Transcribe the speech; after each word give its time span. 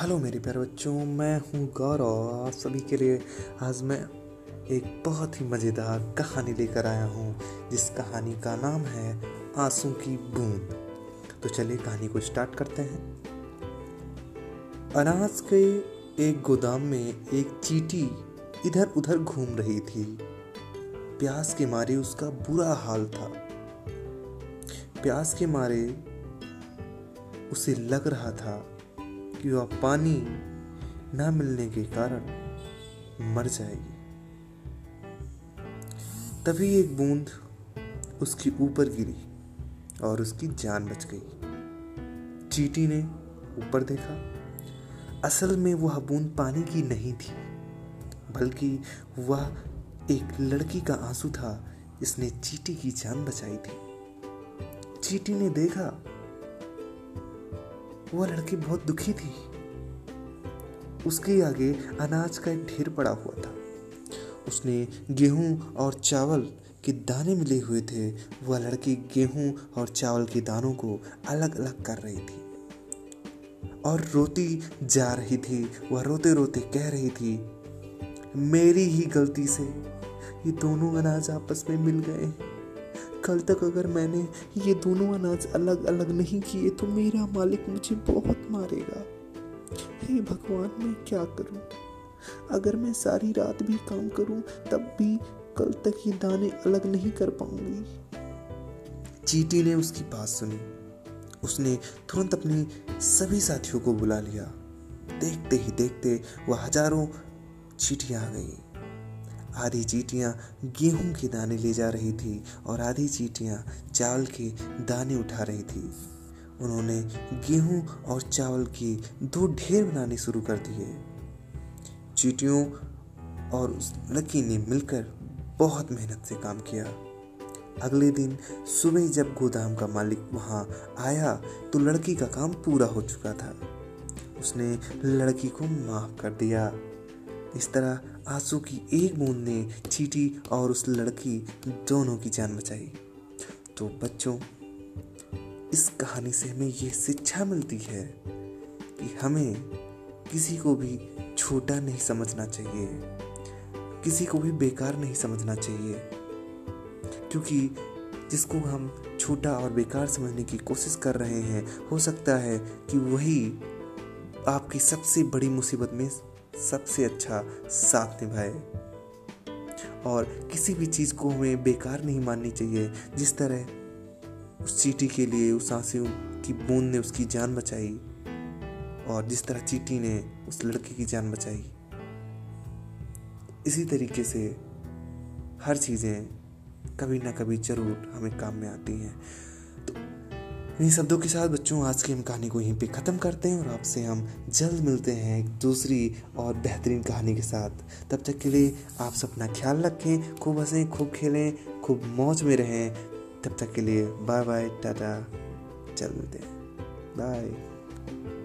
Hello 0.00 0.18
मेरे 0.18 0.38
प्यारे 0.38 0.58
बच्चों, 0.58 1.04
मैं 1.04 1.40
हूँ 1.40 1.72
गौरव। 1.72 2.46
आप 2.46 2.52
सभी 2.52 2.80
के 2.80 2.96
लिए 2.96 3.20
आज 3.62 3.82
मैं 3.82 3.98
एक 4.66 5.02
बहुत 5.06 5.40
ही 5.40 5.46
मज़ेदार 5.46 6.14
कहानी 6.18 6.52
लेकर 6.52 6.86
आया 6.86 7.04
हूँ, 7.04 7.40
जिस 7.70 7.90
कहानी 7.90 8.32
का 8.32 8.56
नाम 8.56 8.80
है 8.80 9.20
आँसू 9.56 9.90
की 9.90 10.16
बूंद। 10.16 10.74
तो 11.42 11.48
चलिए 11.48 11.76
कहानी 11.76 12.08
को 12.08 12.20
स्टार्ट 12.20 12.54
करते 12.54 12.82
हैं। 12.82 13.22
अनाज 14.96 15.42
के 15.52 15.62
एक 16.28 16.42
गोदाम 16.42 16.82
में 16.82 17.28
एक 17.32 17.60
चीटी 17.64 18.10
इधर 18.66 18.92
उधर 18.96 19.18
घूम 19.18 19.46
रही 19.46 19.80
थी। 19.80 20.18
प्यास 21.18 21.54
के 21.54 21.66
मारे 21.66 21.96
उसका 21.96 22.26
बुरा 22.26 22.72
हाल 22.72 23.06
था। 23.06 23.32
प्यास 25.02 25.34
के 25.34 25.46
मारे 25.46 26.04
उसे 27.52 27.74
लग 27.74 28.08
रहा 28.08 28.30
था 28.30 28.79
कि 29.42 29.50
वह 29.50 29.64
पानी 29.64 30.26
न 31.14 31.34
मिलने 31.34 31.68
के 31.68 31.84
कारण 31.84 32.20
मर 33.34 33.46
जाएगी। 33.46 34.00
तभी 36.46 36.74
एक 36.74 36.96
बूंद 36.96 37.30
उसके 38.22 38.50
ऊपर 38.60 38.84
गिरी 38.88 39.16
और 40.02 40.20
उसकी 40.20 40.46
जान 40.46 40.84
बच 40.84 41.08
गई। 41.14 41.22
चीटी 42.48 42.86
ने 42.86 43.02
ऊपर 43.58 43.82
देखा। 43.82 44.34
असल 45.24 45.56
में 45.56 45.74
वह 45.74 45.98
बूंद 45.98 46.34
पानी 46.38 46.62
की 46.62 46.82
नहीं 46.82 47.12
थी, 47.12 47.32
बल्कि 48.32 48.82
वह 49.18 49.56
एक 50.10 50.40
लड़की 50.40 50.80
का 50.80 50.94
आँसू 50.94 51.30
था। 51.30 51.66
जिसने 52.00 52.30
चीटी 52.30 52.74
की 52.74 52.90
जान 52.90 53.24
बचाई 53.24 53.56
थी। 53.56 53.72
चीटी 55.02 55.34
ने 55.34 55.50
देखा 55.50 56.04
वह 58.14 58.26
लड़की 58.26 58.56
बहुत 58.56 58.86
दुखी 58.86 59.12
थी। 59.12 59.32
उसके 61.06 61.40
आगे 61.42 61.72
अनाज 62.00 62.38
का 62.38 62.50
एक 62.50 62.64
ढेर 62.66 62.88
पड़ा 62.88 63.10
हुआ 63.10 63.42
था। 63.42 63.54
उसने 64.48 64.86
गेहूँ 65.10 65.74
और 65.74 65.94
चावल 65.94 66.40
के 66.84 66.92
दाने 66.92 67.34
मिले 67.34 67.58
हुए 67.58 67.80
थे। 67.82 68.10
वह 68.44 68.58
लड़की 68.58 68.94
गेहूँ 69.14 69.54
और 69.76 69.88
चावल 69.88 70.24
के 70.24 70.40
दानों 70.40 70.72
को 70.74 71.00
अलग 71.28 71.58
अलग 71.60 71.82
कर 71.82 71.98
रही 71.98 72.18
थी। 72.18 72.38
और 73.84 74.04
रोती 74.14 74.62
जा 74.82 75.12
रही 75.14 75.36
थी। 75.36 75.62
वह 75.92 76.02
रोते 76.02 76.32
रोते 76.34 76.60
कह 76.74 76.88
रही 76.88 77.08
थी, 77.10 77.32
मेरी 78.36 78.84
ही 78.84 79.02
गलती 79.06 79.46
से 79.46 79.62
ये 79.62 80.52
दोनों 80.52 80.92
अनाज 80.94 81.30
आपस 81.30 81.64
में 81.70 81.76
मिल 81.76 81.98
गए 81.98 82.26
कल 83.24 83.40
तक 83.40 83.64
अगर 83.64 83.86
मैंने 83.86 84.28
ये 84.66 84.74
दोनों 84.74 85.12
अनाज 85.14 85.46
अलग 85.46 85.84
अलग 85.84 86.10
नहीं 86.10 86.40
किए 86.40 86.70
तो 86.70 86.86
मेरा 86.86 87.26
मालिक 87.26 87.68
मुझे 87.68 87.96
बहुत 88.12 88.46
मारेगा। 88.50 89.04
हे 90.02 90.20
भगवान, 90.20 90.70
मैं 90.84 90.94
क्या 91.04 91.24
करूँ? 91.24 91.60
अगर 92.50 92.76
मैं 92.76 92.92
सारी 92.92 93.32
रात 93.32 93.62
भी 93.62 93.74
काम 93.88 94.08
करूँ, 94.08 94.40
तब 94.70 94.96
भी 94.98 95.16
कल 95.58 95.72
तक 95.84 96.02
ये 96.06 96.12
दाने 96.12 96.50
अलग 96.66 96.86
नहीं 96.86 97.10
कर 97.10 97.30
पाऊँगी। 97.30 97.84
चीटी 99.26 99.62
ने 99.62 99.74
उसकी 99.74 100.04
बात 100.04 100.28
सुनी। 100.28 100.60
उसने 101.44 101.78
तुरंत 102.08 102.34
अपने 102.34 102.66
सभी 103.00 103.40
साथियों 103.40 103.80
को 103.80 103.92
बुला 103.92 104.20
लिया। 104.20 104.44
देखते 105.20 105.56
ही 105.56 105.72
देखते 105.72 106.20
वह 106.48 106.64
हज़ारों 106.64 107.06
चीटियाँ 107.78 108.22
आ 108.22 108.30
गई। 108.30 108.69
आधी 109.56 109.84
चीटियाँ 109.84 110.32
गेहूँ 110.64 111.14
के 111.14 111.28
दाने 111.28 111.56
ले 111.56 111.72
जा 111.72 111.88
रही 111.88 112.12
थी 112.12 112.44
और 112.66 112.80
आधी 112.80 113.08
चीटियाँ 113.08 113.64
चावल 113.94 114.26
के 114.26 114.50
दाने 114.84 115.14
उठा 115.14 115.42
रही 115.42 115.62
थी। 115.62 115.92
उन्होंने 116.60 117.00
गेहूँ 117.48 117.86
और 118.04 118.22
चावल 118.22 118.64
के 118.64 118.94
दो 119.22 119.46
ढेर 119.46 119.84
बनाने 119.84 120.16
शुरू 120.16 120.40
कर 120.40 120.56
दिए। 120.56 120.96
चीटियों 122.16 122.70
और 123.50 123.70
उस 123.70 123.92
लकी 124.10 124.42
ने 124.42 124.58
मिलकर 124.58 125.06
बहुत 125.58 125.92
मेहनत 125.92 126.22
से 126.24 126.34
काम 126.34 126.60
किया। 126.60 126.84
अगले 127.82 128.10
दिन 128.10 128.38
सुबह 128.82 129.08
जब 129.08 129.34
गोदाम 129.34 129.74
का 129.74 129.86
मालिक 129.86 130.30
वहाँ 130.32 130.68
आया 130.98 131.34
तो 131.72 131.78
लड़की 131.78 132.14
का 132.14 132.26
काम 132.26 132.52
पूरा 132.52 132.86
हो 132.86 133.02
चुका 133.02 133.32
था। 133.32 133.54
उसने 134.38 134.78
लड़की 135.04 135.48
को 135.48 135.64
माफ़ 135.64 136.22
कर 136.22 136.30
दिया। 136.30 136.72
इस 137.56 137.72
तरह 137.72 138.00
आँसू 138.30 138.58
की 138.58 138.76
एक 138.92 139.18
बूंद 139.18 139.36
ने 139.36 139.74
चीटी 139.90 140.42
और 140.50 140.70
उस 140.70 140.88
लड़की 140.88 141.38
दोनों 141.66 142.16
की 142.16 142.30
जान 142.30 142.56
बचाई। 142.56 142.92
तो 143.76 143.88
बच्चों, 144.02 144.36
इस 145.72 145.88
कहानी 146.00 146.32
से 146.32 146.48
हमें 146.48 146.66
यह 146.66 146.90
शिक्षा 146.90 147.44
मिलती 147.44 147.78
है 147.78 148.04
कि 148.26 149.18
हमें 149.22 149.54
किसी 150.32 150.56
को 150.56 150.74
भी 150.74 151.00
छोटा 151.38 151.80
नहीं 151.80 151.98
समझना 151.98 152.46
चाहिए, 152.46 152.88
किसी 154.04 154.26
को 154.26 154.38
भी 154.38 154.52
बेकार 154.52 154.96
नहीं 154.96 155.14
समझना 155.14 155.54
चाहिए, 155.54 155.94
क्योंकि 157.30 157.60
जिसको 158.30 158.58
हम 158.58 158.90
छोटा 159.20 159.58
और 159.58 159.70
बेकार 159.70 160.06
समझने 160.06 160.44
की 160.44 160.58
कोशिश 160.58 160.96
कर 160.96 161.16
रहे 161.16 161.40
हैं, 161.42 161.66
हो 161.88 161.98
सकता 161.98 162.36
है 162.36 162.58
कि 162.58 162.98
वही 162.98 163.46
आपकी 164.48 164.78
सबसे 164.78 165.22
बड़ी 165.22 165.48
मुसीबत 165.48 165.90
में 165.92 166.10
सबसे 166.56 167.04
अच्छा 167.04 167.44
साथ 167.68 168.22
निभाए। 168.22 168.62
और 170.06 170.24
किसी 170.24 170.74
भी 170.74 170.86
चीज़ 170.86 171.14
को 171.14 171.30
हमें 171.30 171.62
बेकार 171.62 172.04
नहीं 172.04 172.20
माननी 172.20 172.50
चाहिए। 172.50 172.92
जिस 173.16 173.38
तरह 173.38 173.66
उस 174.64 174.82
चीटी 174.82 175.08
के 175.08 175.26
लिए, 175.26 175.52
उस 175.52 175.72
आँसू 175.72 176.06
की 176.44 176.52
बूंद 176.52 176.92
ने 176.92 176.98
उसकी 176.98 177.24
जान 177.24 177.54
बचाई 177.54 178.00
और 179.08 179.24
जिस 179.28 179.44
तरह 179.44 179.58
चीटी 179.58 179.98
ने 179.98 180.32
उस 180.48 180.64
लड़के 180.64 180.94
की 180.94 181.04
जान 181.04 181.32
बचाई। 181.32 181.70
इसी 183.66 183.84
तरीके 183.84 184.24
से 184.24 184.56
हर 185.62 185.76
चीज़ें 185.76 186.26
कभी 187.00 187.18
ना 187.18 187.32
कभी 187.32 187.56
ज़रूर 187.56 188.12
हमें 188.14 188.38
काम 188.38 188.54
में 188.54 188.68
आती 188.68 188.92
हैं। 188.92 189.20
इन्हीं 190.80 190.92
शब्दों 190.92 191.18
के 191.18 191.28
साथ 191.28 191.48
बच्चों, 191.48 191.86
आज 191.86 192.02
की 192.02 192.12
हम 192.12 192.22
कहानी 192.22 192.48
को 192.48 192.60
यहीं 192.60 192.78
पे 192.78 192.86
ख़त्म 192.86 193.16
करते 193.16 193.48
हैं 193.48 193.60
और 193.60 193.68
आपसे 193.68 194.04
हम 194.04 194.28
जल्द 194.48 194.80
मिलते 194.80 195.12
हैं 195.12 195.40
एक 195.40 195.46
दूसरी 195.46 196.16
और 196.36 196.54
बेहतरीन 196.54 197.02
कहानी 197.02 197.34
के 197.34 197.42
साथ। 197.42 197.70
तब 198.10 198.22
तक 198.26 198.38
के 198.38 198.48
लिए 198.48 198.76
आप 199.00 199.12
अपना 199.24 199.46
ख्याल 199.46 199.76
रखें, 199.76 200.36
खूब 200.36 200.58
हंसें, 200.58 200.90
खूब 200.90 201.12
खेलें, 201.14 201.80
खूब 201.80 202.02
मौज 202.04 202.42
में 202.42 202.56
रहें। 202.56 202.94
तब 203.44 203.56
तक 203.60 203.72
के 203.72 203.80
लिए 203.80 204.06
बाय 204.06 204.44
बाय 204.44 204.68
टाटा 204.68 205.26
चल 205.94 206.10
मिलते 206.10 206.38
हैं। 206.38 206.48
बाय। 207.18 208.39